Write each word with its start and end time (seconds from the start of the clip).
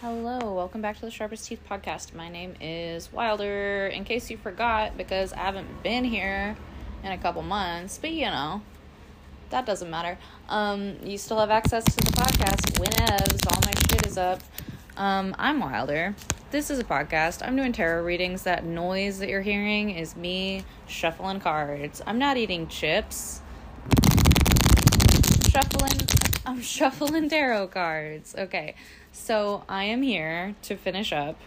Hello, 0.00 0.54
welcome 0.54 0.80
back 0.80 0.94
to 1.00 1.00
the 1.00 1.10
Sharpest 1.10 1.48
Teeth 1.48 1.58
podcast. 1.68 2.14
My 2.14 2.28
name 2.28 2.54
is 2.60 3.12
Wilder. 3.12 3.88
In 3.88 4.04
case 4.04 4.30
you 4.30 4.36
forgot, 4.36 4.96
because 4.96 5.32
I 5.32 5.38
haven't 5.38 5.82
been 5.82 6.04
here 6.04 6.56
in 7.02 7.10
a 7.10 7.18
couple 7.18 7.42
months, 7.42 7.98
but 7.98 8.12
you 8.12 8.26
know, 8.26 8.62
that 9.50 9.66
doesn't 9.66 9.90
matter. 9.90 10.16
Um, 10.48 10.98
you 11.02 11.18
still 11.18 11.40
have 11.40 11.50
access 11.50 11.84
to 11.84 11.96
the 11.96 12.12
podcast 12.12 12.78
whenevs 12.78 13.52
all 13.52 13.60
my 13.64 13.72
shit 13.90 14.06
is 14.06 14.16
up. 14.16 14.40
Um, 14.96 15.34
I'm 15.36 15.58
Wilder. 15.58 16.14
This 16.52 16.70
is 16.70 16.78
a 16.78 16.84
podcast. 16.84 17.44
I'm 17.44 17.56
doing 17.56 17.72
tarot 17.72 18.04
readings. 18.04 18.44
That 18.44 18.64
noise 18.64 19.18
that 19.18 19.28
you're 19.28 19.42
hearing 19.42 19.90
is 19.90 20.14
me 20.14 20.62
shuffling 20.86 21.40
cards. 21.40 22.02
I'm 22.06 22.20
not 22.20 22.36
eating 22.36 22.68
chips. 22.68 23.40
Shuffling. 25.50 25.98
I'm 26.46 26.62
shuffling 26.62 27.28
tarot 27.28 27.66
cards. 27.66 28.36
Okay. 28.38 28.76
So 29.18 29.64
I 29.68 29.84
am 29.84 30.00
here 30.00 30.54
to 30.62 30.76
finish 30.76 31.12
up 31.12 31.38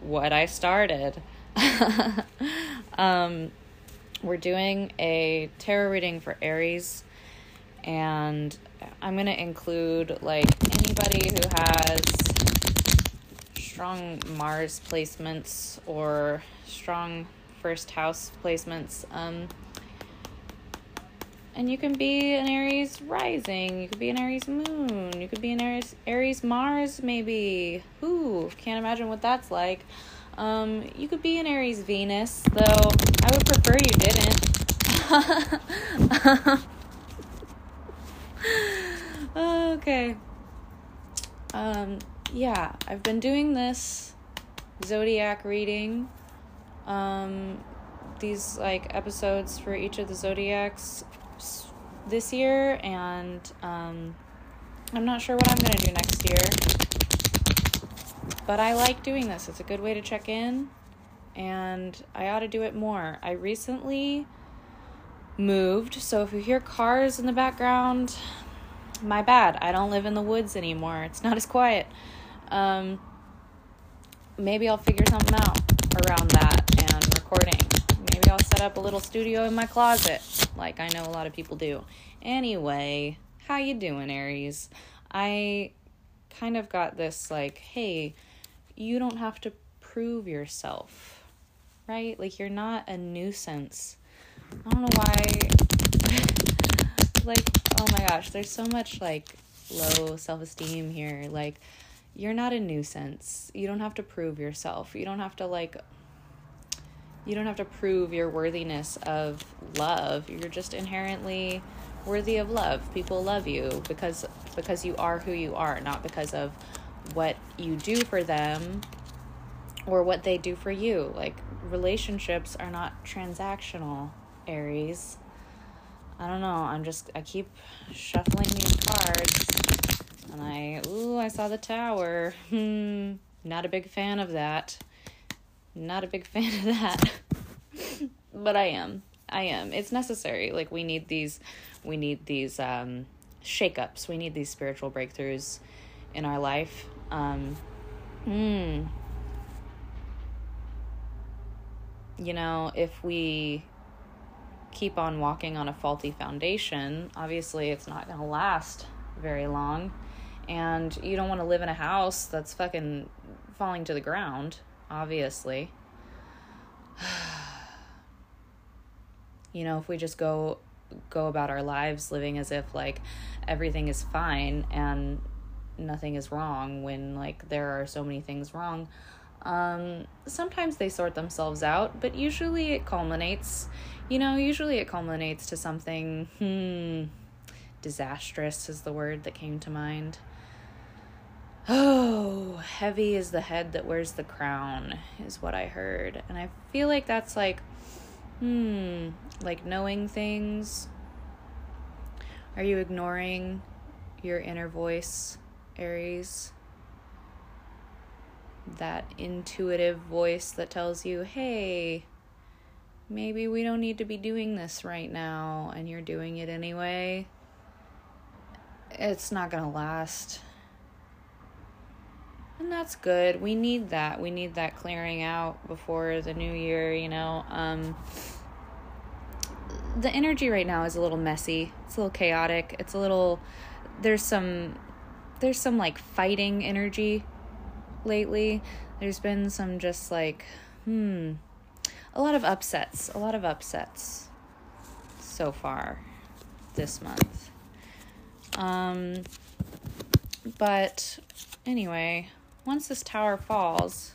what 0.00 0.34
I 0.34 0.44
started. 0.44 1.22
um, 2.98 3.52
we're 4.22 4.36
doing 4.36 4.92
a 4.98 5.48
tarot 5.58 5.90
reading 5.90 6.20
for 6.20 6.36
Aries, 6.42 7.04
and 7.84 8.58
I'm 9.00 9.14
going 9.14 9.26
to 9.26 9.40
include 9.40 10.18
like 10.20 10.50
anybody 10.82 11.30
who 11.30 11.48
has 11.56 12.02
strong 13.56 14.20
Mars 14.36 14.82
placements 14.86 15.78
or 15.86 16.42
strong 16.66 17.28
first 17.62 17.92
house 17.92 18.30
placements. 18.44 19.06
Um, 19.10 19.48
and 21.54 21.70
you 21.70 21.76
can 21.76 21.92
be 21.92 22.34
an 22.34 22.48
Aries 22.48 23.02
rising, 23.02 23.82
you 23.82 23.88
could 23.88 23.98
be 23.98 24.10
an 24.10 24.18
Aries 24.18 24.48
moon, 24.48 25.20
you 25.20 25.28
could 25.28 25.40
be 25.40 25.52
an 25.52 25.60
Aries 25.60 25.94
Aries 26.06 26.42
Mars 26.42 27.02
maybe. 27.02 27.82
Ooh, 28.02 28.50
can't 28.56 28.78
imagine 28.78 29.08
what 29.08 29.20
that's 29.20 29.50
like. 29.50 29.84
Um, 30.38 30.90
you 30.96 31.08
could 31.08 31.22
be 31.22 31.38
an 31.38 31.46
Aries 31.46 31.80
Venus, 31.80 32.42
though 32.52 32.90
I 33.22 33.30
would 33.32 33.44
prefer 33.46 33.76
you 33.76 33.90
didn't. 33.98 34.42
okay. 39.36 40.16
Um, 41.52 41.98
yeah, 42.32 42.72
I've 42.88 43.02
been 43.02 43.20
doing 43.20 43.52
this 43.52 44.14
zodiac 44.84 45.44
reading. 45.44 46.08
Um, 46.86 47.62
these 48.20 48.56
like 48.56 48.94
episodes 48.94 49.58
for 49.58 49.74
each 49.74 49.98
of 49.98 50.08
the 50.08 50.14
zodiacs 50.14 51.04
this 52.08 52.32
year, 52.32 52.78
and 52.82 53.40
um, 53.62 54.14
I'm 54.92 55.04
not 55.04 55.20
sure 55.20 55.36
what 55.36 55.50
I'm 55.50 55.58
going 55.58 55.76
to 55.76 55.86
do 55.86 55.92
next 55.92 56.28
year. 56.28 56.38
But 58.46 58.60
I 58.60 58.74
like 58.74 59.02
doing 59.02 59.28
this. 59.28 59.48
It's 59.48 59.60
a 59.60 59.64
good 59.64 59.80
way 59.80 59.94
to 59.94 60.00
check 60.00 60.28
in, 60.28 60.68
and 61.36 62.02
I 62.14 62.28
ought 62.28 62.40
to 62.40 62.48
do 62.48 62.62
it 62.62 62.74
more. 62.74 63.18
I 63.22 63.32
recently 63.32 64.26
moved, 65.38 65.94
so 65.94 66.22
if 66.22 66.32
you 66.32 66.40
hear 66.40 66.60
cars 66.60 67.18
in 67.18 67.26
the 67.26 67.32
background, 67.32 68.16
my 69.02 69.22
bad. 69.22 69.58
I 69.60 69.72
don't 69.72 69.90
live 69.90 70.06
in 70.06 70.14
the 70.14 70.22
woods 70.22 70.56
anymore. 70.56 71.04
It's 71.04 71.22
not 71.22 71.36
as 71.36 71.46
quiet. 71.46 71.86
Um, 72.48 73.00
maybe 74.36 74.68
I'll 74.68 74.76
figure 74.76 75.06
something 75.08 75.34
out 75.34 75.58
around 76.06 76.30
that 76.32 76.92
and 76.92 77.14
recording. 77.14 77.71
I'll 78.32 78.38
set 78.38 78.62
up 78.62 78.78
a 78.78 78.80
little 78.80 78.98
studio 78.98 79.44
in 79.44 79.54
my 79.54 79.66
closet 79.66 80.22
like 80.56 80.80
I 80.80 80.88
know 80.88 81.02
a 81.02 81.12
lot 81.12 81.26
of 81.26 81.34
people 81.34 81.54
do. 81.54 81.84
Anyway, 82.22 83.18
how 83.46 83.58
you 83.58 83.74
doing, 83.74 84.10
Aries? 84.10 84.70
I 85.12 85.72
kind 86.30 86.56
of 86.56 86.70
got 86.70 86.96
this 86.96 87.30
like, 87.30 87.58
hey, 87.58 88.14
you 88.74 88.98
don't 88.98 89.18
have 89.18 89.38
to 89.42 89.52
prove 89.80 90.26
yourself. 90.26 91.22
Right? 91.86 92.18
Like 92.18 92.38
you're 92.38 92.48
not 92.48 92.88
a 92.88 92.96
nuisance. 92.96 93.98
I 94.64 94.70
don't 94.70 94.80
know 94.80 94.88
why 94.96 95.14
like 97.26 97.44
oh 97.78 97.86
my 97.92 98.06
gosh, 98.08 98.30
there's 98.30 98.48
so 98.48 98.64
much 98.64 98.98
like 98.98 99.36
low 99.70 100.16
self-esteem 100.16 100.90
here. 100.90 101.26
Like 101.28 101.60
you're 102.16 102.32
not 102.32 102.54
a 102.54 102.60
nuisance. 102.60 103.52
You 103.52 103.66
don't 103.66 103.80
have 103.80 103.92
to 103.96 104.02
prove 104.02 104.38
yourself. 104.38 104.94
You 104.94 105.04
don't 105.04 105.18
have 105.18 105.36
to 105.36 105.46
like 105.46 105.76
you 107.24 107.34
don't 107.34 107.46
have 107.46 107.56
to 107.56 107.64
prove 107.64 108.12
your 108.12 108.28
worthiness 108.28 108.98
of 109.04 109.44
love. 109.76 110.28
You're 110.28 110.48
just 110.48 110.74
inherently 110.74 111.62
worthy 112.04 112.36
of 112.38 112.50
love. 112.50 112.92
People 112.94 113.22
love 113.22 113.46
you 113.46 113.82
because 113.88 114.26
because 114.56 114.84
you 114.84 114.94
are 114.96 115.20
who 115.20 115.32
you 115.32 115.54
are, 115.54 115.80
not 115.80 116.02
because 116.02 116.34
of 116.34 116.52
what 117.14 117.36
you 117.56 117.76
do 117.76 117.96
for 118.04 118.22
them 118.22 118.80
or 119.86 120.02
what 120.02 120.24
they 120.24 120.38
do 120.38 120.56
for 120.56 120.70
you. 120.70 121.12
Like 121.14 121.36
relationships 121.70 122.56
are 122.56 122.70
not 122.70 123.04
transactional, 123.04 124.10
Aries. 124.46 125.16
I 126.18 126.28
don't 126.28 126.40
know. 126.40 126.46
I'm 126.46 126.84
just 126.84 127.10
I 127.14 127.20
keep 127.20 127.48
shuffling 127.92 128.48
these 128.48 128.76
cards 128.84 129.46
and 130.32 130.42
I 130.42 130.82
ooh, 130.88 131.18
I 131.18 131.28
saw 131.28 131.48
the 131.48 131.58
tower. 131.58 132.34
Hmm, 132.48 133.14
not 133.44 133.64
a 133.64 133.68
big 133.68 133.88
fan 133.88 134.18
of 134.18 134.32
that. 134.32 134.78
Not 135.74 136.04
a 136.04 136.06
big 136.06 136.26
fan 136.32 136.44
of 136.44 136.64
that. 136.64 137.10
but 138.34 138.56
I 138.56 138.64
am. 138.64 139.02
I 139.28 139.44
am. 139.44 139.72
It's 139.72 139.92
necessary. 139.92 140.52
Like 140.52 140.70
we 140.70 140.84
need 140.84 141.08
these 141.08 141.40
we 141.84 141.96
need 141.96 142.26
these 142.26 142.60
um 142.60 143.06
shakeups. 143.44 144.08
We 144.08 144.18
need 144.18 144.34
these 144.34 144.50
spiritual 144.50 144.90
breakthroughs 144.90 145.58
in 146.14 146.24
our 146.24 146.38
life. 146.38 146.86
Um 147.10 147.56
hmm. 148.24 148.82
You 152.18 152.34
know, 152.34 152.70
if 152.74 153.02
we 153.02 153.64
keep 154.70 154.98
on 154.98 155.20
walking 155.20 155.56
on 155.56 155.68
a 155.68 155.72
faulty 155.72 156.10
foundation, 156.10 157.10
obviously 157.16 157.70
it's 157.70 157.86
not 157.86 158.06
going 158.06 158.18
to 158.18 158.24
last 158.24 158.86
very 159.20 159.46
long. 159.46 159.92
And 160.48 160.96
you 161.02 161.16
don't 161.16 161.28
want 161.28 161.40
to 161.40 161.46
live 161.46 161.62
in 161.62 161.68
a 161.68 161.74
house 161.74 162.26
that's 162.26 162.54
fucking 162.54 163.08
falling 163.58 163.84
to 163.84 163.94
the 163.94 164.00
ground 164.00 164.58
obviously. 164.92 165.72
you 169.52 169.64
know, 169.64 169.78
if 169.78 169.88
we 169.88 169.96
just 169.96 170.18
go 170.18 170.58
go 171.08 171.26
about 171.26 171.48
our 171.48 171.62
lives 171.62 172.12
living 172.12 172.36
as 172.36 172.52
if 172.52 172.74
like 172.74 173.00
everything 173.48 173.88
is 173.88 174.02
fine 174.02 174.66
and 174.70 175.18
nothing 175.78 176.16
is 176.16 176.30
wrong 176.30 176.82
when 176.82 177.14
like 177.14 177.48
there 177.48 177.80
are 177.80 177.86
so 177.86 178.04
many 178.04 178.20
things 178.20 178.52
wrong 178.52 178.86
um 179.40 180.06
sometimes 180.26 180.76
they 180.76 180.90
sort 180.90 181.14
themselves 181.14 181.62
out 181.62 181.98
but 181.98 182.14
usually 182.14 182.72
it 182.72 182.84
culminates 182.84 183.70
you 184.10 184.18
know 184.18 184.36
usually 184.36 184.76
it 184.76 184.86
culminates 184.86 185.46
to 185.46 185.56
something 185.56 186.28
hmm 186.38 187.04
disastrous 187.80 188.68
is 188.68 188.82
the 188.82 188.92
word 188.92 189.24
that 189.24 189.32
came 189.32 189.58
to 189.58 189.70
mind 189.70 190.18
Oh, 191.68 192.56
heavy 192.56 193.14
is 193.14 193.30
the 193.30 193.40
head 193.40 193.72
that 193.72 193.86
wears 193.86 194.12
the 194.12 194.24
crown, 194.24 194.98
is 195.24 195.40
what 195.40 195.54
I 195.54 195.66
heard. 195.66 196.20
And 196.28 196.36
I 196.36 196.48
feel 196.72 196.88
like 196.88 197.06
that's 197.06 197.36
like, 197.36 197.62
hmm, 198.40 199.10
like 199.42 199.64
knowing 199.64 200.08
things. 200.08 200.88
Are 202.56 202.64
you 202.64 202.78
ignoring 202.78 203.62
your 204.22 204.40
inner 204.40 204.68
voice, 204.68 205.38
Aries? 205.78 206.52
That 208.78 209.04
intuitive 209.16 209.98
voice 209.98 210.50
that 210.50 210.68
tells 210.68 211.06
you, 211.06 211.20
hey, 211.20 212.06
maybe 213.08 213.46
we 213.46 213.62
don't 213.62 213.80
need 213.80 213.98
to 213.98 214.04
be 214.04 214.16
doing 214.16 214.56
this 214.56 214.84
right 214.84 215.10
now, 215.10 215.72
and 215.76 215.88
you're 215.88 216.00
doing 216.00 216.38
it 216.38 216.48
anyway. 216.48 217.28
It's 218.90 219.30
not 219.30 219.50
gonna 219.50 219.70
last 219.70 220.40
and 222.62 222.70
that's 222.70 222.94
good. 222.94 223.42
We 223.42 223.56
need 223.56 223.90
that. 223.90 224.20
We 224.20 224.30
need 224.30 224.54
that 224.54 224.76
clearing 224.76 225.22
out 225.22 225.66
before 225.66 226.20
the 226.20 226.32
new 226.32 226.52
year, 226.52 226.94
you 226.94 227.08
know. 227.08 227.44
Um 227.50 227.96
the 230.00 230.10
energy 230.10 230.48
right 230.48 230.66
now 230.66 230.84
is 230.84 230.94
a 230.94 231.00
little 231.00 231.18
messy. 231.18 231.72
It's 231.86 231.96
a 231.96 232.00
little 232.00 232.10
chaotic. 232.10 232.76
It's 232.78 232.94
a 232.94 232.98
little 232.98 233.40
there's 234.00 234.22
some 234.22 234.78
there's 235.40 235.58
some 235.58 235.76
like 235.76 235.98
fighting 235.98 236.64
energy 236.64 237.24
lately. 238.04 238.62
There's 239.00 239.18
been 239.18 239.50
some 239.50 239.80
just 239.80 240.12
like 240.12 240.44
hmm 240.84 241.32
a 242.14 242.22
lot 242.22 242.34
of 242.34 242.44
upsets, 242.44 243.08
a 243.12 243.18
lot 243.18 243.34
of 243.34 243.44
upsets 243.44 244.28
so 245.18 245.50
far 245.50 245.98
this 246.74 247.02
month. 247.02 247.50
Um 248.54 249.24
but 250.58 251.18
anyway, 251.66 252.28
once 252.64 252.88
this 252.88 253.02
tower 253.02 253.36
falls, 253.36 254.12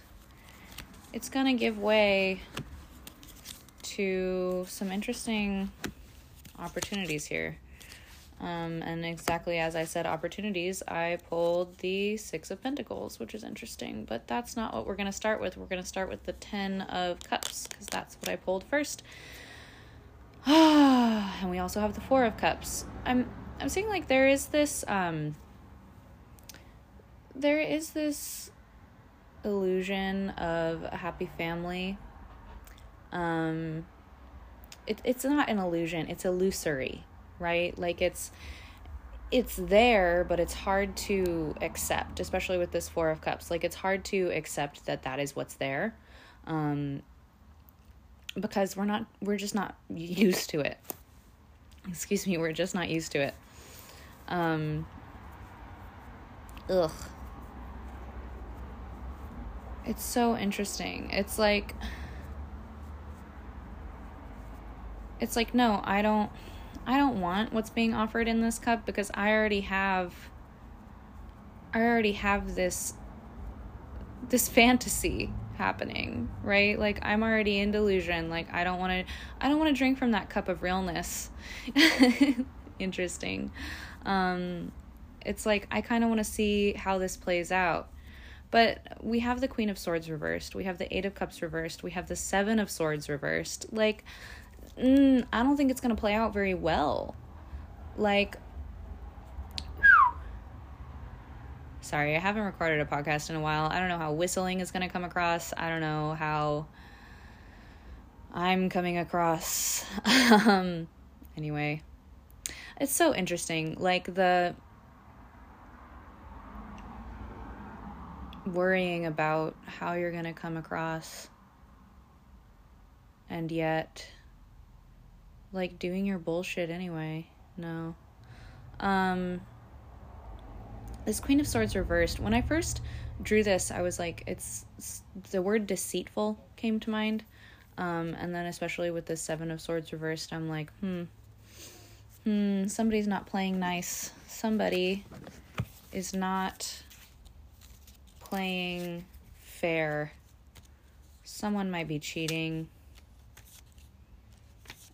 it's 1.13 1.29
going 1.29 1.45
to 1.45 1.53
give 1.53 1.77
way 1.77 2.41
to 3.81 4.65
some 4.67 4.91
interesting 4.91 5.71
opportunities 6.59 7.25
here. 7.25 7.57
Um, 8.39 8.83
and 8.83 9.03
exactly 9.03 9.57
as 9.57 9.75
I 9.75 9.85
said, 9.85 10.05
opportunities, 10.05 10.83
I 10.87 11.17
pulled 11.29 11.77
the 11.79 12.17
Six 12.17 12.51
of 12.51 12.61
Pentacles, 12.61 13.19
which 13.19 13.33
is 13.33 13.43
interesting. 13.43 14.05
But 14.05 14.27
that's 14.27 14.55
not 14.55 14.73
what 14.73 14.85
we're 14.85 14.95
going 14.95 15.07
to 15.07 15.11
start 15.11 15.41
with. 15.41 15.57
We're 15.57 15.65
going 15.65 15.81
to 15.81 15.87
start 15.87 16.07
with 16.07 16.23
the 16.23 16.33
Ten 16.33 16.81
of 16.81 17.19
Cups, 17.21 17.67
because 17.67 17.87
that's 17.87 18.15
what 18.21 18.29
I 18.29 18.35
pulled 18.35 18.63
first. 18.65 19.01
and 20.45 21.49
we 21.49 21.57
also 21.57 21.79
have 21.79 21.95
the 21.95 22.01
Four 22.01 22.25
of 22.25 22.37
Cups. 22.37 22.85
I'm 23.05 23.27
I'm 23.59 23.69
seeing 23.69 23.87
like 23.87 24.07
there 24.07 24.27
is 24.27 24.47
this 24.47 24.85
um 24.87 25.35
there 27.37 27.59
is 27.59 27.91
this 27.91 28.51
illusion 29.43 30.31
of 30.31 30.83
a 30.83 30.97
happy 30.97 31.29
family. 31.37 31.97
Um 33.11 33.85
it, 34.85 35.01
it's 35.03 35.23
not 35.23 35.49
an 35.49 35.59
illusion, 35.59 36.07
it's 36.07 36.25
illusory, 36.25 37.03
right? 37.39 37.77
Like 37.77 38.01
it's 38.01 38.31
it's 39.29 39.57
there, 39.57 40.25
but 40.27 40.39
it's 40.39 40.53
hard 40.53 40.95
to 40.95 41.53
accept, 41.61 42.21
especially 42.21 42.57
with 42.57 42.71
this 42.71 42.87
Four 42.87 43.09
of 43.09 43.19
Cups. 43.19 43.51
Like 43.51 43.65
it's 43.65 43.75
hard 43.75 44.05
to 44.05 44.31
accept 44.33 44.85
that 44.85 45.03
that 45.03 45.19
is 45.19 45.35
what's 45.35 45.55
there. 45.55 45.95
Um 46.45 47.03
because 48.39 48.75
we're 48.75 48.85
not 48.85 49.05
we're 49.21 49.37
just 49.37 49.55
not 49.55 49.77
used 49.89 50.49
to 50.51 50.61
it. 50.61 50.77
Excuse 51.87 52.27
me, 52.27 52.37
we're 52.37 52.51
just 52.51 52.75
not 52.75 52.89
used 52.89 53.11
to 53.13 53.19
it. 53.19 53.35
Um 54.27 54.85
ugh 56.69 56.91
it's 59.87 60.03
so 60.03 60.35
interesting. 60.37 61.09
It's 61.11 61.39
like 61.39 61.73
it's 65.19 65.35
like 65.35 65.53
no, 65.53 65.81
I 65.83 66.01
don't 66.01 66.29
I 66.85 66.97
don't 66.97 67.21
want 67.21 67.53
what's 67.53 67.69
being 67.69 67.93
offered 67.93 68.27
in 68.27 68.41
this 68.41 68.59
cup 68.59 68.85
because 68.85 69.09
I 69.13 69.31
already 69.31 69.61
have 69.61 70.13
I 71.73 71.81
already 71.81 72.13
have 72.13 72.55
this 72.55 72.93
this 74.27 74.49
fantasy 74.49 75.31
happening, 75.57 76.29
right? 76.43 76.77
Like 76.77 76.99
I'm 77.01 77.23
already 77.23 77.59
in 77.59 77.71
delusion. 77.71 78.29
Like 78.29 78.53
I 78.53 78.63
don't 78.65 78.79
want 78.79 79.07
to 79.07 79.13
I 79.39 79.47
don't 79.47 79.57
want 79.57 79.69
to 79.69 79.77
drink 79.77 79.97
from 79.97 80.11
that 80.11 80.29
cup 80.29 80.49
of 80.49 80.61
realness. 80.61 81.29
Interesting. 82.79 83.51
Um 84.05 84.73
it's 85.25 85.45
like 85.45 85.67
I 85.71 85.81
kind 85.81 86.03
of 86.03 86.09
want 86.09 86.19
to 86.19 86.25
see 86.25 86.73
how 86.73 86.97
this 86.97 87.15
plays 87.15 87.53
out. 87.53 87.89
But 88.49 88.97
we 89.01 89.19
have 89.19 89.41
the 89.41 89.47
Queen 89.47 89.69
of 89.69 89.77
Swords 89.77 90.09
reversed. 90.09 90.55
We 90.55 90.63
have 90.63 90.77
the 90.77 90.95
Eight 90.95 91.05
of 91.05 91.15
Cups 91.15 91.41
reversed. 91.41 91.83
We 91.83 91.91
have 91.91 92.07
the 92.07 92.15
Seven 92.15 92.59
of 92.59 92.71
Swords 92.71 93.09
reversed. 93.09 93.65
Like, 93.71 94.05
mm, 94.79 95.25
I 95.33 95.43
don't 95.43 95.57
think 95.57 95.69
it's 95.69 95.81
going 95.81 95.95
to 95.95 95.99
play 95.99 96.13
out 96.13 96.33
very 96.33 96.53
well. 96.53 97.15
Like, 97.97 98.37
sorry, 101.81 102.15
I 102.15 102.19
haven't 102.19 102.43
recorded 102.43 102.79
a 102.79 102.85
podcast 102.85 103.29
in 103.29 103.35
a 103.35 103.41
while. 103.41 103.65
I 103.65 103.79
don't 103.79 103.89
know 103.89 103.97
how 103.97 104.13
whistling 104.13 104.61
is 104.61 104.71
going 104.71 104.87
to 104.87 104.93
come 104.93 105.03
across. 105.03 105.53
I 105.57 105.67
don't 105.67 105.81
know 105.81 106.13
how 106.13 106.67
I'm 108.33 108.69
coming 108.69 108.97
across. 108.97 109.83
um, 110.05 110.87
anyway, 111.35 111.81
it's 112.79 112.93
so 112.93 113.13
interesting. 113.13 113.75
Like, 113.77 114.13
the 114.13 114.55
worrying 118.53 119.05
about 119.05 119.55
how 119.65 119.93
you're 119.93 120.11
going 120.11 120.23
to 120.23 120.33
come 120.33 120.57
across 120.57 121.29
and 123.29 123.51
yet 123.51 124.07
like 125.51 125.79
doing 125.79 126.05
your 126.05 126.19
bullshit 126.19 126.69
anyway. 126.69 127.27
No. 127.57 127.95
Um 128.79 129.41
this 131.05 131.19
Queen 131.21 131.39
of 131.39 131.47
Swords 131.47 131.75
reversed. 131.75 132.19
When 132.19 132.33
I 132.33 132.41
first 132.41 132.81
drew 133.23 133.41
this, 133.41 133.71
I 133.71 133.81
was 133.81 133.97
like 133.97 134.23
it's, 134.27 134.65
it's 134.77 135.03
the 135.31 135.41
word 135.41 135.67
deceitful 135.67 136.37
came 136.55 136.79
to 136.81 136.89
mind. 136.89 137.23
Um 137.77 138.15
and 138.19 138.33
then 138.33 138.45
especially 138.45 138.91
with 138.91 139.05
the 139.05 139.17
7 139.17 139.51
of 139.51 139.61
Swords 139.61 139.91
reversed, 139.93 140.33
I'm 140.33 140.49
like, 140.49 140.71
hmm. 140.79 141.03
Hmm, 142.23 142.67
somebody's 142.67 143.07
not 143.07 143.25
playing 143.25 143.57
nice. 143.57 144.11
Somebody 144.27 145.05
is 145.93 146.13
not 146.13 146.83
playing 148.29 149.05
fair. 149.43 150.11
Someone 151.23 151.71
might 151.71 151.87
be 151.87 151.99
cheating. 151.99 152.67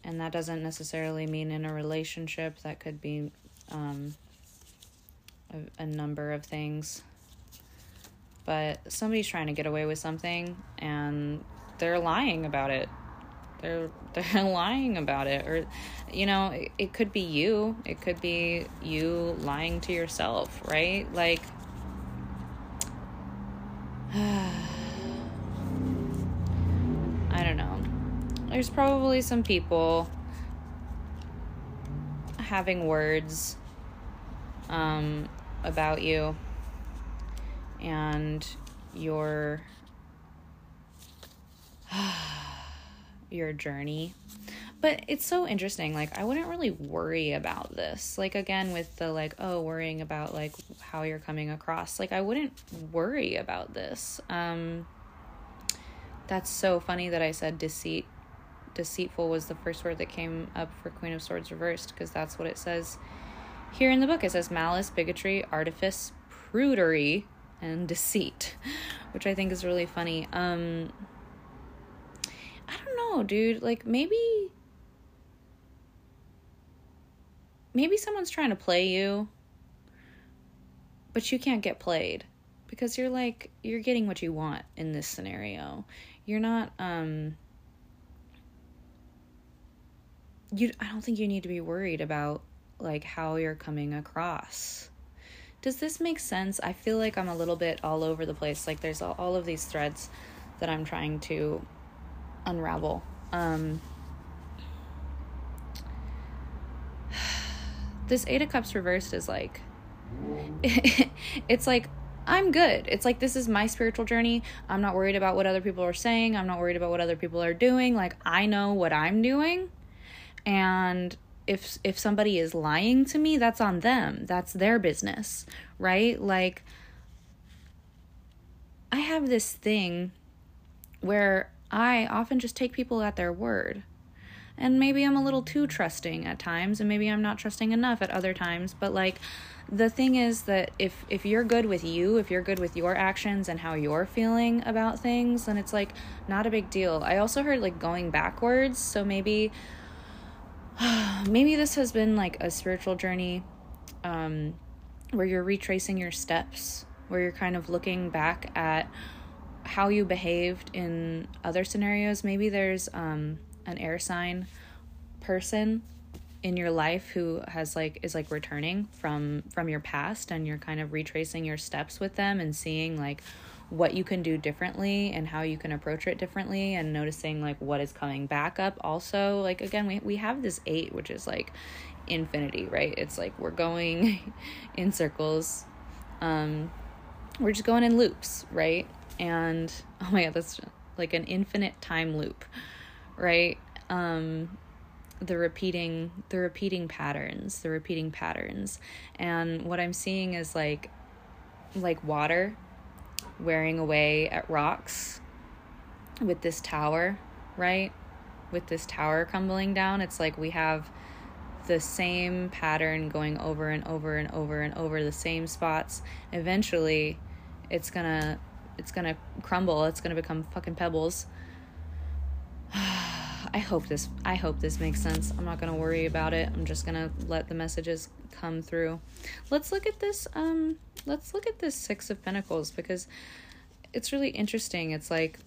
And 0.04 0.20
that 0.20 0.32
doesn't 0.32 0.62
necessarily 0.62 1.26
mean 1.26 1.52
in 1.52 1.66
a 1.66 1.74
relationship, 1.74 2.60
that 2.60 2.80
could 2.80 3.02
be 3.02 3.32
um, 3.72 4.16
a, 5.52 5.84
a 5.84 5.86
number 5.86 6.34
of 6.34 6.46
things. 6.46 7.02
But 8.46 8.80
somebody's 8.92 9.28
trying 9.28 9.48
to 9.48 9.54
get 9.54 9.66
away 9.66 9.86
with 9.86 9.98
something 9.98 10.58
and 10.78 11.44
they're 11.78 12.00
lying 12.00 12.46
about 12.46 12.70
it 12.70 12.90
they're 13.62 13.90
they're 14.14 14.44
lying 14.44 14.98
about 14.98 15.26
it 15.26 15.48
or 15.48 15.66
you 16.12 16.26
know 16.28 16.48
it, 16.48 16.72
it, 16.78 16.94
could 16.94 17.12
be 17.12 17.22
you 17.22 17.76
it 17.84 18.00
could 18.00 18.22
be 18.22 18.68
you 18.84 19.36
lying 19.40 19.82
to 19.82 19.92
yourself 19.92 20.62
right 20.68 21.12
like 21.14 21.42
I 24.16 24.54
don't 27.44 27.58
know. 27.58 27.82
There's 28.48 28.70
probably 28.70 29.22
some 29.22 29.42
people 29.42 30.08
having 32.38 32.86
words 32.86 33.58
um, 34.70 35.28
about 35.64 36.04
you 36.04 36.36
and 37.82 38.48
your 38.94 39.62
your 43.32 43.52
journey 43.52 44.14
but 44.84 45.00
it's 45.08 45.26
so 45.26 45.48
interesting 45.48 45.94
like 45.94 46.16
i 46.18 46.26
wouldn't 46.26 46.48
really 46.48 46.70
worry 46.70 47.32
about 47.32 47.74
this. 47.74 48.18
Like 48.18 48.36
again 48.36 48.74
with 48.74 48.94
the 48.98 49.14
like 49.14 49.34
oh 49.40 49.62
worrying 49.62 50.02
about 50.02 50.34
like 50.34 50.52
how 50.82 51.04
you're 51.04 51.20
coming 51.20 51.50
across 51.50 52.02
like 52.02 52.12
i 52.12 52.20
wouldn't 52.20 52.52
worry 52.92 53.38
about 53.38 53.74
this. 53.74 54.20
Um 54.30 54.86
that's 56.28 56.50
so 56.50 56.82
funny 56.82 57.08
that 57.10 57.22
i 57.22 57.32
said 57.32 57.58
deceit 57.58 58.06
deceitful 58.74 59.30
was 59.30 59.46
the 59.46 59.56
first 59.56 59.86
word 59.86 60.00
that 60.00 60.10
came 60.10 60.52
up 60.54 60.70
for 60.82 60.90
queen 60.90 61.14
of 61.14 61.22
swords 61.22 61.50
reversed 61.50 61.94
because 61.94 62.12
that's 62.12 62.38
what 62.38 62.48
it 62.48 62.58
says 62.58 62.98
here 63.72 63.90
in 63.90 64.02
the 64.02 64.08
book. 64.08 64.22
It 64.22 64.34
says 64.34 64.52
malice 64.52 64.90
bigotry 64.90 65.46
artifice 65.50 66.12
prudery 66.30 67.24
and 67.62 67.88
deceit 67.88 68.58
which 69.14 69.26
i 69.26 69.34
think 69.34 69.54
is 69.54 69.64
really 69.64 69.86
funny. 69.86 70.28
Um 70.34 70.92
I 72.68 72.74
don't 72.84 73.18
know, 73.18 73.24
dude. 73.24 73.62
Like 73.62 73.86
maybe 73.86 74.43
maybe 77.74 77.98
someone's 77.98 78.30
trying 78.30 78.50
to 78.50 78.56
play 78.56 78.88
you, 78.88 79.28
but 81.14 81.32
you 81.32 81.40
can't 81.40 81.62
get 81.62 81.80
played 81.80 82.24
because 82.68 82.98
you're 82.98 83.10
like 83.10 83.52
you're 83.62 83.80
getting 83.80 84.08
what 84.08 84.22
you 84.22 84.34
want 84.34 84.64
in 84.76 84.94
this 84.94 85.08
scenario. 85.08 85.86
You're 86.26 86.40
not 86.40 86.72
um 86.80 87.38
you 90.56 90.72
I 90.80 90.88
don't 90.90 91.02
think 91.02 91.20
you 91.20 91.28
need 91.28 91.44
to 91.44 91.50
be 91.50 91.62
worried 91.62 92.02
about 92.02 92.42
like 92.80 93.04
how 93.04 93.36
you're 93.36 93.56
coming 93.56 93.94
across. 93.94 94.90
Does 95.62 95.78
this 95.78 96.00
make 96.00 96.20
sense? 96.20 96.60
I 96.62 96.74
feel 96.74 96.98
like 96.98 97.18
I'm 97.18 97.30
a 97.30 97.36
little 97.36 97.56
bit 97.56 97.80
all 97.84 98.04
over 98.04 98.26
the 98.26 98.34
place. 98.34 98.68
Like 98.68 98.80
there's 98.80 99.02
all 99.02 99.16
all 99.18 99.36
of 99.36 99.46
these 99.46 99.66
threads 99.66 100.10
that 100.60 100.70
I'm 100.70 100.84
trying 100.84 101.20
to 101.22 101.66
unravel. 102.46 103.04
Um 103.32 103.82
this 108.08 108.26
Eight 108.28 108.42
of 108.42 108.50
Cups 108.50 108.76
reversed 108.76 109.14
is 109.14 109.28
like, 109.28 109.62
it's 110.64 111.68
like, 111.68 111.90
I'm 112.26 112.52
good. 112.52 112.88
It's 112.88 113.06
like, 113.06 113.20
this 113.20 113.36
is 113.36 113.50
my 113.50 113.68
spiritual 113.68 114.06
journey. 114.06 114.44
I'm 114.70 114.82
not 114.82 114.96
worried 114.96 115.16
about 115.16 115.36
what 115.36 115.46
other 115.46 115.62
people 115.62 115.84
are 115.84 115.94
saying. 115.94 116.38
I'm 116.38 116.48
not 116.48 116.60
worried 116.60 116.78
about 116.78 116.90
what 116.90 117.02
other 117.02 117.16
people 117.16 117.44
are 117.44 117.54
doing. 117.54 117.96
Like, 117.96 118.16
I 118.26 118.46
know 118.46 118.74
what 118.74 118.94
I'm 118.94 119.22
doing. 119.22 119.70
And 120.46 121.18
if 121.48 121.78
if 121.84 122.00
somebody 122.00 122.40
is 122.40 122.54
lying 122.54 123.06
to 123.06 123.18
me, 123.18 123.38
that's 123.38 123.60
on 123.60 123.82
them. 123.82 124.26
That's 124.26 124.54
their 124.54 124.80
business, 124.80 125.46
right? 125.78 126.22
Like 126.22 126.64
I 128.92 128.98
have 128.98 129.28
this 129.28 129.52
thing 129.54 130.12
where 131.02 131.52
I 131.72 132.06
often 132.08 132.40
just 132.40 132.56
take 132.56 132.72
people 132.72 133.02
at 133.02 133.16
their 133.16 133.34
word. 133.34 133.84
And 134.58 134.80
maybe 134.80 135.04
I'm 135.04 135.16
a 135.16 135.24
little 135.24 135.42
too 135.42 135.66
trusting 135.68 136.26
at 136.26 136.40
times 136.40 136.80
and 136.80 136.88
maybe 136.88 137.08
I'm 137.10 137.22
not 137.22 137.38
trusting 137.38 137.72
enough 137.72 138.02
at 138.02 138.12
other 138.12 138.34
times, 138.34 138.76
but 138.80 138.94
like 138.94 139.20
the 139.72 139.90
thing 139.90 140.16
is 140.16 140.44
that 140.44 140.72
if 140.78 141.06
if 141.10 141.26
you're 141.26 141.44
good 141.44 141.66
with 141.66 141.84
you, 141.84 142.18
if 142.18 142.30
you're 142.30 142.42
good 142.42 142.60
with 142.60 142.76
your 142.78 142.96
actions 142.96 143.50
and 143.50 143.60
how 143.60 143.74
you're 143.74 144.06
feeling 144.06 144.64
about 144.66 145.00
things, 145.00 145.46
then 145.46 145.58
it's 145.58 145.74
like 145.74 145.94
not 146.28 146.46
a 146.46 146.50
big 146.50 146.70
deal. 146.70 147.02
I 147.04 147.18
also 147.18 147.44
heard 147.44 147.62
like 147.62 147.80
going 147.80 148.12
backwards, 148.12 148.78
so 148.78 149.04
maybe 149.04 149.52
maybe 151.30 151.56
this 151.56 151.76
has 151.76 151.92
been 151.92 152.16
like 152.16 152.38
a 152.42 152.52
spiritual 152.52 152.96
journey 152.96 153.44
um, 154.04 154.54
where 155.12 155.26
you're 155.26 155.44
retracing 155.44 155.98
your 155.98 156.12
steps, 156.12 156.86
where 157.08 157.22
you're 157.22 157.32
kind 157.32 157.56
of 157.56 157.70
looking 157.70 158.10
back 158.10 158.52
at 158.56 158.90
how 159.64 159.88
you 159.88 160.06
behaved 160.06 160.70
in 160.74 161.28
other 161.44 161.64
scenarios. 161.64 162.24
Maybe 162.24 162.50
there's 162.50 162.90
um, 162.94 163.40
an 163.66 163.78
air 163.78 164.00
sign 164.00 164.48
person 165.22 165.82
in 166.44 166.58
your 166.58 166.70
life 166.70 167.10
who 167.12 167.42
has 167.48 167.76
like 167.76 168.00
is 168.04 168.14
like 168.14 168.30
returning 168.30 168.86
from 169.00 169.42
from 169.50 169.70
your 169.70 169.80
past 169.80 170.30
and 170.30 170.46
you're 170.46 170.58
kind 170.58 170.82
of 170.82 170.92
retracing 170.92 171.46
your 171.46 171.58
steps 171.58 172.00
with 172.00 172.16
them 172.16 172.40
and 172.40 172.54
seeing 172.54 173.00
like 173.00 173.24
what 173.70 173.94
you 173.94 174.04
can 174.04 174.22
do 174.22 174.38
differently 174.38 175.12
and 175.14 175.28
how 175.28 175.42
you 175.42 175.58
can 175.58 175.72
approach 175.72 176.06
it 176.06 176.18
differently 176.18 176.76
and 176.76 176.92
noticing 176.92 177.42
like 177.42 177.58
what 177.60 177.80
is 177.80 177.92
coming 177.92 178.28
back 178.28 178.60
up. 178.60 178.78
Also 178.82 179.42
like 179.42 179.62
again 179.62 179.88
we 179.88 180.00
we 180.00 180.18
have 180.18 180.42
this 180.42 180.60
8 180.66 180.94
which 180.94 181.10
is 181.10 181.26
like 181.26 181.52
infinity 182.08 182.66
right? 182.66 182.94
It's 182.98 183.18
like 183.18 183.38
we're 183.40 183.50
going 183.52 184.34
in 184.76 184.92
circles. 184.92 185.64
Um 186.20 186.72
we're 187.40 187.54
just 187.54 187.66
going 187.66 187.84
in 187.84 187.98
loops 187.98 188.46
right? 188.52 188.86
And 189.18 189.72
oh 190.02 190.10
my 190.12 190.26
god 190.26 190.34
that's 190.34 190.60
like 190.98 191.14
an 191.14 191.24
infinite 191.24 191.82
time 191.82 192.18
loop 192.18 192.44
right? 193.18 193.58
Um 193.90 194.58
the 195.20 195.38
repeating 195.38 196.12
the 196.30 196.38
repeating 196.38 196.88
patterns 196.88 197.62
the 197.62 197.70
repeating 197.70 198.12
patterns. 198.12 198.80
And 199.16 199.64
what 199.64 199.80
i'm 199.80 199.94
seeing 199.94 200.34
is 200.34 200.56
like 200.56 200.90
like 201.76 202.04
water 202.04 202.56
wearing 203.40 203.80
away 203.80 204.30
at 204.30 204.50
rocks 204.50 205.22
with 206.22 206.42
this 206.42 206.60
tower 206.62 207.18
right? 207.56 207.92
With 208.52 208.68
this 208.68 208.86
tower 208.86 209.26
crumbling 209.26 209.74
down 209.74 210.02
it's 210.02 210.20
like 210.20 210.38
we 210.38 210.50
have 210.50 210.90
the 211.68 211.80
same 211.80 212.50
pattern 212.50 213.10
going 213.10 213.38
over 213.38 213.70
and 213.70 213.88
over 213.88 214.18
and 214.18 214.32
over 214.32 214.62
and 214.62 214.74
over 214.76 215.04
the 215.04 215.12
same 215.12 215.48
spots. 215.48 216.02
Eventually 216.32 217.18
it's 217.70 217.90
gonna 217.90 218.40
it's 218.78 218.92
gonna 218.92 219.16
crumble. 219.42 219.86
It's 219.86 220.02
gonna 220.02 220.16
become 220.16 220.44
fucking 220.44 220.76
pebbles 220.76 221.26
I 223.54 223.60
hope 223.60 223.88
this 223.88 224.10
I 224.26 224.36
hope 224.36 224.60
this 224.60 224.80
makes 224.80 225.00
sense. 225.00 225.32
I'm 225.38 225.46
not 225.46 225.60
going 225.60 225.72
to 225.72 225.78
worry 225.78 226.06
about 226.08 226.34
it. 226.34 226.50
I'm 226.54 226.66
just 226.66 226.86
going 226.86 226.96
to 226.96 227.12
let 227.28 227.48
the 227.48 227.54
messages 227.54 228.10
come 228.32 228.64
through. 228.64 229.00
Let's 229.52 229.72
look 229.72 229.86
at 229.86 230.00
this 230.00 230.28
um 230.34 230.78
let's 231.06 231.34
look 231.34 231.46
at 231.46 231.60
this 231.60 231.76
6 231.76 232.10
of 232.10 232.24
pentacles 232.24 232.72
because 232.72 233.08
it's 233.94 234.12
really 234.12 234.30
interesting. 234.30 234.92
It's 234.92 235.12
like 235.12 235.38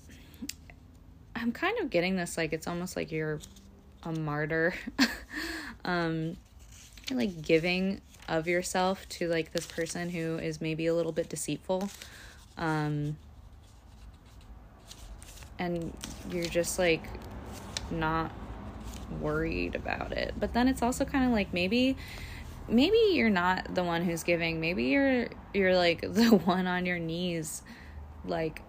I'm 1.34 1.50
kind 1.50 1.78
of 1.80 1.90
getting 1.90 2.14
this 2.16 2.36
like 2.36 2.52
it's 2.52 2.68
almost 2.68 2.94
like 2.96 3.10
you're 3.10 3.40
a 4.04 4.12
martyr. 4.12 4.74
um 5.84 6.36
like 7.10 7.42
giving 7.42 8.00
of 8.28 8.46
yourself 8.46 9.08
to 9.08 9.28
like 9.28 9.52
this 9.52 9.66
person 9.66 10.10
who 10.10 10.38
is 10.38 10.60
maybe 10.60 10.86
a 10.86 10.94
little 10.94 11.12
bit 11.12 11.28
deceitful. 11.28 11.90
Um 12.56 13.16
and 15.58 15.92
you're 16.30 16.44
just 16.44 16.78
like 16.78 17.02
not 17.90 18.32
worried 19.20 19.74
about 19.74 20.12
it. 20.12 20.34
But 20.38 20.52
then 20.52 20.68
it's 20.68 20.82
also 20.82 21.04
kind 21.04 21.24
of 21.24 21.32
like 21.32 21.52
maybe 21.52 21.96
maybe 22.68 22.98
you're 23.12 23.30
not 23.30 23.74
the 23.74 23.84
one 23.84 24.04
who's 24.04 24.22
giving. 24.22 24.60
Maybe 24.60 24.84
you're 24.84 25.28
you're 25.54 25.76
like 25.76 26.00
the 26.12 26.30
one 26.30 26.66
on 26.66 26.86
your 26.86 26.98
knees 26.98 27.62
like 28.24 28.62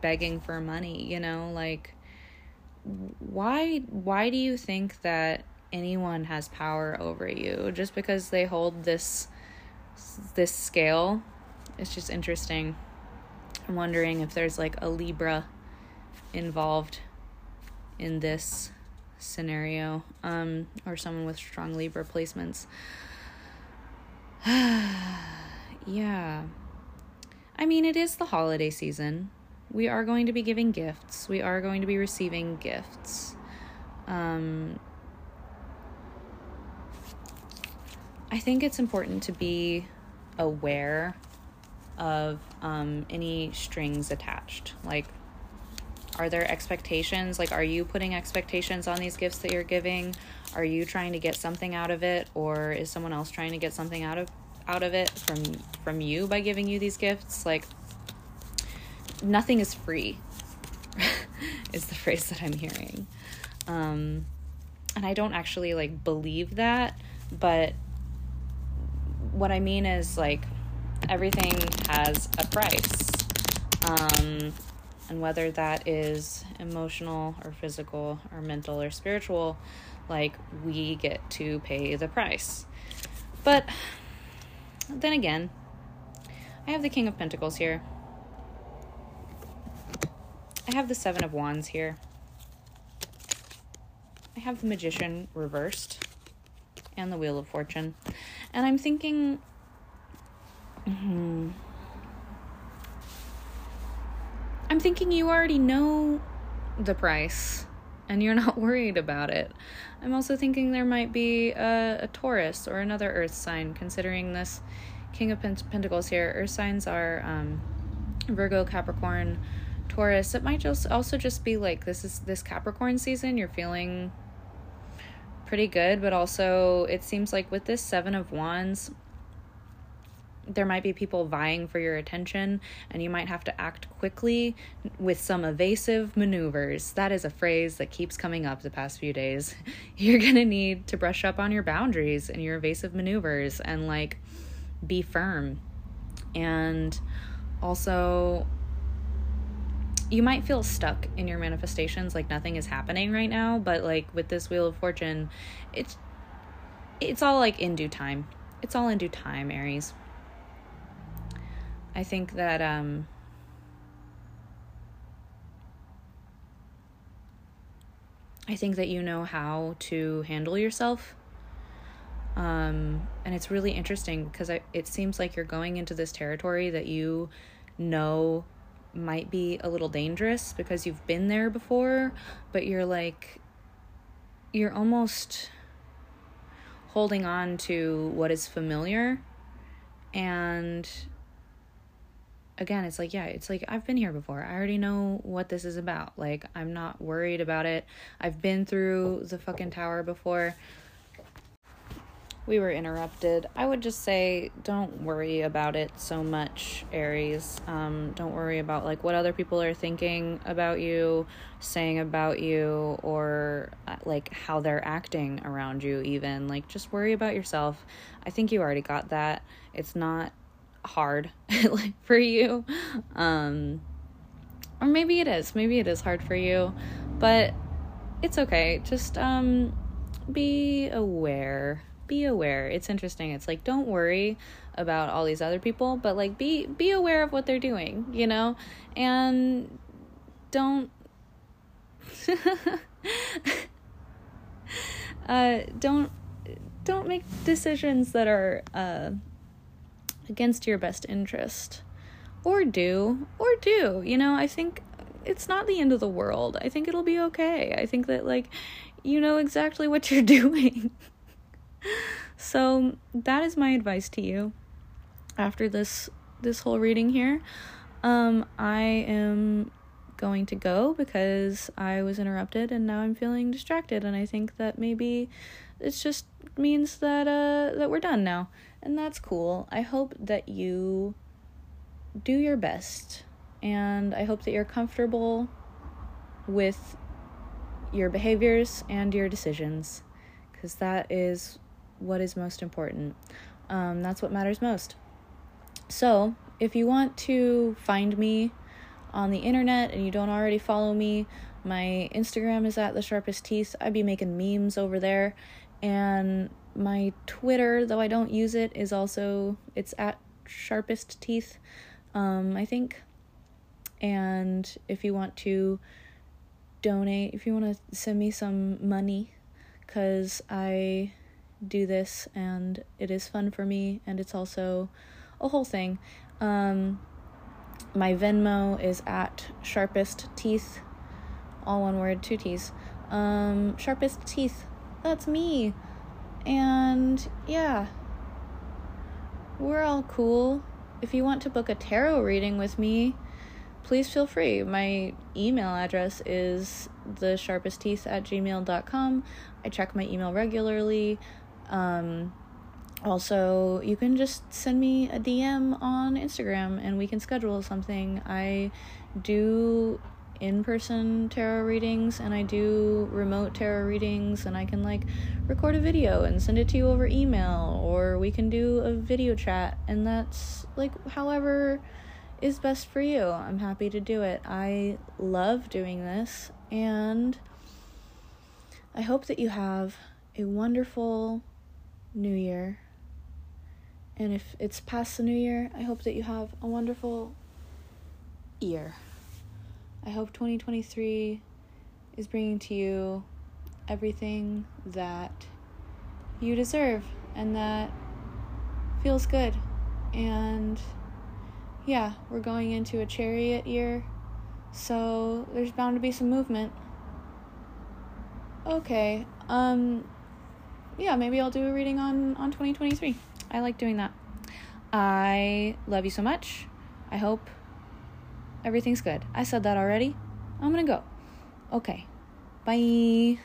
begging 0.00 0.40
for 0.40 0.60
money, 0.60 1.04
you 1.04 1.20
know? 1.20 1.50
Like 1.52 1.94
why 3.18 3.78
why 3.78 4.30
do 4.30 4.36
you 4.36 4.56
think 4.56 5.00
that 5.02 5.44
anyone 5.72 6.24
has 6.24 6.48
power 6.48 6.96
over 7.00 7.28
you 7.28 7.70
just 7.72 7.94
because 7.94 8.30
they 8.30 8.44
hold 8.44 8.84
this 8.84 9.28
this 10.34 10.52
scale? 10.52 11.22
It's 11.78 11.94
just 11.94 12.10
interesting. 12.10 12.76
I'm 13.68 13.76
wondering 13.76 14.20
if 14.20 14.34
there's 14.34 14.58
like 14.58 14.76
a 14.82 14.88
Libra 14.88 15.46
involved 16.32 16.98
in 18.02 18.20
this 18.20 18.72
scenario 19.18 20.02
um, 20.24 20.66
or 20.84 20.96
someone 20.96 21.24
with 21.24 21.36
strong 21.36 21.74
Libra 21.74 22.04
placements. 22.04 22.66
yeah. 25.86 26.42
I 27.56 27.64
mean, 27.64 27.84
it 27.84 27.96
is 27.96 28.16
the 28.16 28.26
holiday 28.26 28.70
season. 28.70 29.30
We 29.70 29.88
are 29.88 30.04
going 30.04 30.26
to 30.26 30.32
be 30.32 30.42
giving 30.42 30.72
gifts, 30.72 31.28
we 31.28 31.40
are 31.40 31.60
going 31.62 31.80
to 31.80 31.86
be 31.86 31.96
receiving 31.96 32.56
gifts. 32.56 33.36
Um, 34.06 34.78
I 38.30 38.38
think 38.38 38.62
it's 38.62 38.78
important 38.78 39.22
to 39.24 39.32
be 39.32 39.86
aware 40.38 41.16
of 41.96 42.40
um, 42.60 43.06
any 43.08 43.52
strings 43.52 44.10
attached. 44.10 44.74
Like, 44.84 45.06
are 46.18 46.28
there 46.28 46.48
expectations? 46.50 47.38
Like, 47.38 47.52
are 47.52 47.62
you 47.64 47.84
putting 47.84 48.14
expectations 48.14 48.86
on 48.86 48.98
these 48.98 49.16
gifts 49.16 49.38
that 49.38 49.52
you're 49.52 49.62
giving? 49.62 50.14
Are 50.54 50.64
you 50.64 50.84
trying 50.84 51.12
to 51.12 51.18
get 51.18 51.34
something 51.34 51.74
out 51.74 51.90
of 51.90 52.02
it, 52.02 52.28
or 52.34 52.72
is 52.72 52.90
someone 52.90 53.12
else 53.12 53.30
trying 53.30 53.52
to 53.52 53.58
get 53.58 53.72
something 53.72 54.02
out 54.02 54.18
of 54.18 54.28
out 54.68 54.82
of 54.82 54.94
it 54.94 55.10
from 55.10 55.42
from 55.84 56.00
you 56.00 56.26
by 56.26 56.40
giving 56.40 56.68
you 56.68 56.78
these 56.78 56.96
gifts? 56.96 57.46
Like, 57.46 57.64
nothing 59.22 59.60
is 59.60 59.72
free. 59.74 60.18
is 61.72 61.86
the 61.86 61.94
phrase 61.94 62.28
that 62.28 62.42
I'm 62.42 62.52
hearing, 62.52 63.06
um, 63.66 64.26
and 64.94 65.06
I 65.06 65.14
don't 65.14 65.32
actually 65.32 65.72
like 65.74 66.04
believe 66.04 66.56
that, 66.56 67.00
but 67.30 67.72
what 69.32 69.50
I 69.50 69.60
mean 69.60 69.86
is 69.86 70.18
like 70.18 70.44
everything 71.08 71.56
has 71.88 72.28
a 72.38 72.46
price. 72.46 73.10
Um, 73.88 74.52
and 75.08 75.20
whether 75.20 75.50
that 75.50 75.86
is 75.86 76.44
emotional 76.58 77.34
or 77.44 77.52
physical 77.52 78.20
or 78.32 78.40
mental 78.40 78.80
or 78.80 78.90
spiritual, 78.90 79.58
like 80.08 80.34
we 80.64 80.96
get 80.96 81.28
to 81.30 81.60
pay 81.60 81.96
the 81.96 82.08
price. 82.08 82.66
But 83.44 83.64
then 84.88 85.12
again, 85.12 85.50
I 86.66 86.70
have 86.70 86.82
the 86.82 86.88
King 86.88 87.08
of 87.08 87.18
Pentacles 87.18 87.56
here. 87.56 87.82
I 90.68 90.74
have 90.74 90.88
the 90.88 90.94
Seven 90.94 91.24
of 91.24 91.32
Wands 91.32 91.68
here. 91.68 91.96
I 94.36 94.40
have 94.40 94.60
the 94.60 94.66
Magician 94.66 95.28
reversed 95.34 96.06
and 96.96 97.12
the 97.12 97.16
Wheel 97.16 97.38
of 97.38 97.48
Fortune. 97.48 97.94
And 98.52 98.64
I'm 98.64 98.78
thinking. 98.78 99.40
Hmm, 100.86 101.50
I'm 104.72 104.80
thinking 104.80 105.12
you 105.12 105.28
already 105.28 105.58
know 105.58 106.18
the 106.78 106.94
price 106.94 107.66
and 108.08 108.22
you're 108.22 108.34
not 108.46 108.56
worried 108.56 108.96
about 108.96 109.28
it. 109.28 109.52
I'm 110.00 110.14
also 110.14 110.34
thinking 110.34 110.72
there 110.72 110.86
might 110.86 111.12
be 111.12 111.50
a, 111.50 111.98
a 112.04 112.06
Taurus 112.06 112.66
or 112.66 112.78
another 112.78 113.12
Earth 113.12 113.34
sign, 113.34 113.74
considering 113.74 114.32
this 114.32 114.62
King 115.12 115.30
of 115.30 115.42
Pentacles 115.42 116.08
here. 116.08 116.32
Earth 116.34 116.48
signs 116.48 116.86
are 116.86 117.22
um, 117.22 117.60
Virgo, 118.28 118.64
Capricorn, 118.64 119.38
Taurus. 119.90 120.34
It 120.34 120.42
might 120.42 120.60
just 120.60 120.86
also 120.86 121.18
just 121.18 121.44
be 121.44 121.58
like 121.58 121.84
this 121.84 122.02
is 122.02 122.20
this 122.20 122.42
Capricorn 122.42 122.96
season. 122.96 123.36
You're 123.36 123.48
feeling 123.48 124.10
pretty 125.44 125.66
good, 125.66 126.00
but 126.00 126.14
also 126.14 126.84
it 126.84 127.04
seems 127.04 127.30
like 127.30 127.50
with 127.50 127.66
this 127.66 127.82
Seven 127.82 128.14
of 128.14 128.32
Wands, 128.32 128.90
there 130.46 130.66
might 130.66 130.82
be 130.82 130.92
people 130.92 131.24
vying 131.24 131.68
for 131.68 131.78
your 131.78 131.96
attention 131.96 132.60
and 132.90 133.02
you 133.02 133.10
might 133.10 133.28
have 133.28 133.44
to 133.44 133.60
act 133.60 133.88
quickly 133.98 134.56
with 134.98 135.20
some 135.20 135.44
evasive 135.44 136.16
maneuvers. 136.16 136.92
That 136.92 137.12
is 137.12 137.24
a 137.24 137.30
phrase 137.30 137.76
that 137.76 137.90
keeps 137.90 138.16
coming 138.16 138.46
up 138.46 138.62
the 138.62 138.70
past 138.70 138.98
few 138.98 139.12
days. 139.12 139.54
You're 139.96 140.18
going 140.18 140.34
to 140.34 140.44
need 140.44 140.86
to 140.88 140.96
brush 140.96 141.24
up 141.24 141.38
on 141.38 141.52
your 141.52 141.62
boundaries 141.62 142.28
and 142.28 142.42
your 142.42 142.56
evasive 142.56 142.94
maneuvers 142.94 143.60
and 143.60 143.86
like 143.86 144.18
be 144.86 145.02
firm. 145.02 145.60
And 146.34 146.98
also 147.62 148.46
you 150.10 150.22
might 150.22 150.44
feel 150.44 150.62
stuck 150.62 151.08
in 151.16 151.26
your 151.26 151.38
manifestations 151.38 152.14
like 152.14 152.28
nothing 152.28 152.56
is 152.56 152.66
happening 152.66 153.12
right 153.12 153.30
now, 153.30 153.58
but 153.58 153.82
like 153.82 154.06
with 154.12 154.28
this 154.28 154.50
wheel 154.50 154.66
of 154.66 154.76
fortune, 154.76 155.30
it's 155.72 155.96
it's 157.00 157.22
all 157.22 157.38
like 157.38 157.58
in 157.60 157.74
due 157.74 157.88
time. 157.88 158.28
It's 158.60 158.74
all 158.76 158.88
in 158.88 158.98
due 158.98 159.08
time, 159.08 159.50
Aries. 159.50 159.94
I 161.94 162.04
think 162.04 162.32
that 162.32 162.62
um, 162.62 163.06
I 168.48 168.56
think 168.56 168.76
that 168.76 168.88
you 168.88 169.02
know 169.02 169.24
how 169.24 169.76
to 169.80 170.22
handle 170.22 170.58
yourself. 170.58 171.14
Um, 172.34 173.06
and 173.24 173.34
it's 173.34 173.50
really 173.50 173.72
interesting 173.72 174.24
because 174.24 174.50
it 174.50 174.86
seems 174.86 175.18
like 175.18 175.36
you're 175.36 175.44
going 175.44 175.76
into 175.76 175.94
this 175.94 176.12
territory 176.12 176.70
that 176.70 176.86
you 176.86 177.28
know 177.76 178.44
might 178.94 179.30
be 179.30 179.58
a 179.62 179.68
little 179.68 179.88
dangerous 179.88 180.52
because 180.54 180.86
you've 180.86 181.06
been 181.06 181.28
there 181.28 181.50
before, 181.50 182.12
but 182.52 182.66
you're 182.66 182.84
like, 182.84 183.40
you're 184.52 184.72
almost 184.72 185.50
holding 186.88 187.24
on 187.24 187.56
to 187.56 188.12
what 188.14 188.30
is 188.30 188.46
familiar 188.46 189.22
and 190.12 190.88
again 192.58 192.84
it's 192.84 192.98
like 192.98 193.14
yeah 193.14 193.24
it's 193.24 193.48
like 193.48 193.64
i've 193.68 193.84
been 193.86 193.96
here 193.96 194.12
before 194.12 194.42
i 194.42 194.52
already 194.52 194.78
know 194.78 195.20
what 195.22 195.48
this 195.48 195.64
is 195.64 195.76
about 195.76 196.12
like 196.16 196.44
i'm 196.54 196.72
not 196.72 197.00
worried 197.00 197.40
about 197.40 197.66
it 197.66 197.84
i've 198.20 198.40
been 198.42 198.66
through 198.66 199.22
the 199.24 199.38
fucking 199.38 199.70
tower 199.70 200.02
before 200.02 200.54
we 202.44 202.58
were 202.58 202.72
interrupted. 202.72 203.46
I 203.54 203.66
would 203.66 203.80
just 203.80 204.02
say 204.02 204.50
don't 204.64 205.02
worry 205.02 205.42
about 205.42 205.76
it 205.76 205.92
so 205.96 206.24
much, 206.24 206.84
Aries. 206.92 207.60
Um, 207.68 208.12
don't 208.16 208.32
worry 208.32 208.58
about 208.58 208.84
like 208.84 209.04
what 209.04 209.14
other 209.14 209.32
people 209.32 209.62
are 209.62 209.74
thinking 209.74 210.40
about 210.44 210.80
you, 210.80 211.26
saying 211.60 212.00
about 212.00 212.40
you, 212.40 212.98
or 213.02 213.70
uh, 213.86 213.96
like 214.04 214.32
how 214.32 214.58
they're 214.60 214.84
acting 214.84 215.40
around 215.44 215.84
you, 215.84 216.00
even. 216.00 216.48
Like, 216.48 216.66
just 216.66 216.92
worry 216.92 217.12
about 217.12 217.34
yourself. 217.34 217.84
I 218.26 218.30
think 218.30 218.50
you 218.50 218.60
already 218.60 218.82
got 218.82 219.10
that. 219.10 219.42
It's 219.72 219.94
not 219.94 220.32
hard 220.84 221.30
for 222.02 222.18
you. 222.18 222.64
Um, 223.14 223.80
or 224.80 224.86
maybe 224.86 225.20
it 225.20 225.28
is. 225.28 225.54
Maybe 225.54 225.78
it 225.78 225.86
is 225.86 226.00
hard 226.00 226.22
for 226.22 226.34
you, 226.34 226.74
but 227.18 227.54
it's 228.22 228.38
okay. 228.38 228.80
Just 228.84 229.16
um, 229.16 229.76
be 230.30 230.88
aware 230.88 231.82
be 232.12 232.24
aware. 232.26 232.68
It's 232.68 232.90
interesting. 232.90 233.30
It's 233.30 233.48
like 233.48 233.64
don't 233.64 233.86
worry 233.86 234.36
about 234.74 235.08
all 235.08 235.24
these 235.24 235.40
other 235.40 235.58
people, 235.58 235.96
but 235.96 236.14
like 236.14 236.36
be 236.36 236.66
be 236.66 236.90
aware 236.90 237.22
of 237.22 237.32
what 237.32 237.46
they're 237.46 237.58
doing, 237.58 238.04
you 238.12 238.26
know? 238.26 238.54
And 238.94 239.78
don't 240.50 240.90
uh 245.26 245.60
don't 245.78 246.10
don't 246.84 247.08
make 247.08 247.24
decisions 247.44 248.12
that 248.12 248.26
are 248.26 248.62
uh 248.74 249.12
against 250.28 250.66
your 250.66 250.78
best 250.78 251.06
interest. 251.08 251.82
Or 252.44 252.64
do, 252.64 253.26
or 253.38 253.54
do. 253.60 254.02
You 254.04 254.18
know, 254.18 254.34
I 254.34 254.46
think 254.46 254.82
it's 255.24 255.48
not 255.48 255.66
the 255.66 255.80
end 255.80 255.92
of 255.92 256.00
the 256.00 256.08
world. 256.08 256.56
I 256.60 256.68
think 256.68 256.88
it'll 256.88 257.04
be 257.04 257.18
okay. 257.18 257.74
I 257.78 257.86
think 257.86 258.06
that 258.06 258.26
like 258.26 258.48
you 259.04 259.20
know 259.20 259.36
exactly 259.36 259.86
what 259.86 260.10
you're 260.10 260.22
doing 260.22 260.90
so 262.36 262.96
that 263.14 263.42
is 263.44 263.56
my 263.56 263.70
advice 263.70 264.08
to 264.10 264.20
you 264.20 264.52
after 265.38 265.68
this 265.68 266.10
this 266.40 266.60
whole 266.60 266.80
reading 266.80 267.10
here. 267.10 267.40
Um, 268.02 268.46
I 268.58 268.82
am 268.82 269.70
going 270.16 270.46
to 270.46 270.56
go 270.56 270.92
because 270.94 271.70
I 271.78 272.02
was 272.02 272.18
interrupted 272.18 272.72
and 272.72 272.84
now 272.84 273.00
I'm 273.00 273.14
feeling 273.14 273.52
distracted 273.52 274.04
and 274.04 274.16
I 274.16 274.26
think 274.26 274.56
that 274.56 274.76
maybe 274.76 275.28
it 275.78 275.92
just 275.92 276.26
means 276.58 276.98
that 276.98 277.28
uh 277.28 277.78
that 277.78 277.90
we're 277.90 278.00
done 278.00 278.24
now. 278.24 278.48
And 278.82 278.98
that's 278.98 279.18
cool. 279.18 279.68
I 279.70 279.82
hope 279.82 280.14
that 280.18 280.48
you 280.48 281.14
do 282.24 282.36
your 282.36 282.56
best 282.56 283.22
and 283.62 284.14
I 284.14 284.24
hope 284.24 284.42
that 284.42 284.50
you're 284.50 284.64
comfortable 284.64 285.48
with 286.48 286.96
your 287.92 288.10
behaviors 288.10 288.82
and 288.88 289.14
your 289.14 289.28
decisions 289.28 290.02
because 290.52 290.74
that 290.76 291.10
is 291.10 291.58
what 292.00 292.20
is 292.20 292.36
most 292.36 292.62
important. 292.62 293.14
Um, 293.68 294.02
that's 294.02 294.20
what 294.20 294.32
matters 294.32 294.60
most. 294.60 294.96
So, 295.88 296.34
if 296.58 296.74
you 296.74 296.86
want 296.86 297.16
to 297.18 297.76
find 297.84 298.16
me 298.18 298.50
on 299.12 299.30
the 299.30 299.38
internet 299.38 299.92
and 299.92 300.04
you 300.04 300.10
don't 300.10 300.28
already 300.28 300.58
follow 300.58 300.94
me, 300.94 301.26
my 301.64 302.08
Instagram 302.14 302.66
is 302.66 302.76
at 302.78 302.94
the 302.94 303.02
sharpest 303.02 303.44
teeth. 303.44 303.76
I'd 303.80 303.92
be 303.92 304.02
making 304.02 304.36
memes 304.36 304.76
over 304.76 304.98
there. 304.98 305.34
And 305.80 306.50
my 306.74 307.12
Twitter, 307.26 307.86
though 307.86 308.00
I 308.00 308.08
don't 308.08 308.30
use 308.30 308.54
it, 308.54 308.72
is 308.74 308.92
also 308.92 309.56
it's 309.74 309.94
at 309.98 310.18
sharpest 310.46 311.20
teeth, 311.20 311.58
um, 312.14 312.56
I 312.56 312.64
think. 312.64 313.02
And 314.00 314.76
if 314.88 315.04
you 315.04 315.14
want 315.14 315.36
to 315.38 315.78
donate, 316.82 317.34
if 317.34 317.46
you 317.46 317.54
want 317.54 317.76
to 317.76 317.96
send 317.96 318.18
me 318.18 318.30
some 318.30 318.86
money, 318.86 319.32
because 319.86 320.42
I 320.50 321.12
do 321.66 321.86
this 321.86 322.26
and 322.34 322.82
it 322.98 323.10
is 323.10 323.28
fun 323.28 323.50
for 323.50 323.64
me 323.64 324.00
and 324.06 324.18
it's 324.18 324.34
also 324.34 324.88
a 325.40 325.48
whole 325.48 325.64
thing. 325.64 325.98
Um, 326.40 327.00
my 327.94 328.14
Venmo 328.14 328.82
is 328.82 329.02
at 329.06 329.48
sharpest 329.62 330.28
teeth, 330.34 330.80
all 331.64 331.82
one 331.82 331.98
word, 331.98 332.22
two 332.22 332.36
T's. 332.36 332.72
Um, 333.10 333.76
sharpest 333.76 334.24
teeth, 334.26 334.64
that's 335.02 335.26
me. 335.26 335.74
And 336.46 337.28
yeah, 337.46 337.86
we're 339.58 339.82
all 339.82 340.02
cool. 340.02 340.62
If 341.00 341.14
you 341.14 341.24
want 341.24 341.42
to 341.42 341.50
book 341.50 341.68
a 341.68 341.74
tarot 341.74 342.20
reading 342.22 342.58
with 342.58 342.78
me, 342.78 343.14
please 343.82 344.12
feel 344.12 344.26
free. 344.26 344.62
My 344.62 345.14
email 345.36 345.68
address 345.68 346.22
is 346.26 346.88
the 347.18 347.36
sharpest 347.36 347.80
teeth 347.80 348.06
at 348.06 348.24
gmail.com. 348.24 349.24
I 349.64 349.68
check 349.68 349.94
my 349.94 350.04
email 350.04 350.32
regularly. 350.32 351.18
Um, 351.68 352.32
also, 353.04 353.80
you 353.80 353.96
can 353.96 354.16
just 354.16 354.52
send 354.52 354.78
me 354.78 355.08
a 355.10 355.18
DM 355.18 355.80
on 355.82 356.14
Instagram 356.14 356.84
and 356.84 356.98
we 356.98 357.06
can 357.06 357.18
schedule 357.18 357.62
something. 357.62 358.22
I 358.24 358.70
do 359.20 360.00
in 360.42 360.64
person 360.64 361.28
tarot 361.28 361.62
readings 361.62 362.18
and 362.18 362.34
I 362.34 362.42
do 362.42 363.08
remote 363.12 363.54
tarot 363.54 363.86
readings, 363.86 364.44
and 364.44 364.56
I 364.56 364.64
can 364.64 364.82
like 364.82 365.02
record 365.46 365.76
a 365.76 365.80
video 365.80 366.24
and 366.24 366.42
send 366.42 366.58
it 366.58 366.68
to 366.70 366.76
you 366.76 366.88
over 366.88 367.06
email, 367.06 367.80
or 367.82 368.18
we 368.18 368.32
can 368.32 368.50
do 368.50 368.80
a 368.80 368.92
video 368.92 369.36
chat, 369.36 369.78
and 369.86 370.04
that's 370.04 370.66
like 370.74 370.90
however 371.10 371.80
is 372.40 372.58
best 372.58 372.88
for 372.88 373.00
you. 373.00 373.22
I'm 373.28 373.60
happy 373.60 373.88
to 373.90 374.00
do 374.00 374.22
it. 374.22 374.42
I 374.44 374.98
love 375.16 375.70
doing 375.70 376.00
this, 376.00 376.50
and 376.72 377.38
I 378.96 379.02
hope 379.02 379.26
that 379.26 379.38
you 379.38 379.48
have 379.48 379.94
a 380.36 380.42
wonderful 380.42 381.40
new 382.14 382.34
year. 382.34 382.80
And 384.16 384.34
if 384.34 384.56
it's 384.58 384.80
past 384.80 385.18
the 385.18 385.22
new 385.22 385.36
year, 385.36 385.70
I 385.72 385.82
hope 385.82 386.02
that 386.02 386.14
you 386.14 386.24
have 386.24 386.52
a 386.60 386.66
wonderful 386.66 387.32
year. 388.60 388.96
I 390.04 390.10
hope 390.10 390.32
2023 390.32 391.40
is 392.16 392.26
bringing 392.26 392.58
to 392.58 392.74
you 392.74 393.24
everything 393.88 394.66
that 394.86 395.46
you 396.40 396.56
deserve 396.56 397.04
and 397.34 397.54
that 397.54 397.90
feels 399.02 399.26
good. 399.26 399.54
And 400.12 400.80
yeah, 401.86 402.12
we're 402.30 402.40
going 402.40 402.72
into 402.72 403.00
a 403.00 403.06
chariot 403.06 403.66
year, 403.66 404.04
so 404.72 405.46
there's 405.54 405.72
bound 405.72 405.96
to 405.96 406.00
be 406.00 406.12
some 406.12 406.30
movement. 406.30 406.72
Okay, 408.66 409.26
um, 409.48 410.06
yeah, 410.98 411.16
maybe 411.16 411.40
I'll 411.40 411.50
do 411.50 411.66
a 411.66 411.72
reading 411.72 411.98
on 411.98 412.36
on 412.36 412.50
2023. 412.50 413.16
I 413.50 413.60
like 413.60 413.78
doing 413.78 413.96
that. 413.96 414.12
I 414.92 415.76
love 415.86 416.04
you 416.04 416.10
so 416.10 416.22
much. 416.22 416.66
I 417.10 417.16
hope 417.16 417.48
everything's 418.64 419.00
good. 419.00 419.24
I 419.34 419.44
said 419.44 419.62
that 419.64 419.76
already. 419.76 420.16
I'm 420.60 420.72
to 420.86 420.92
go. 420.92 421.04
Okay. 421.72 422.06
Bye. 422.64 423.38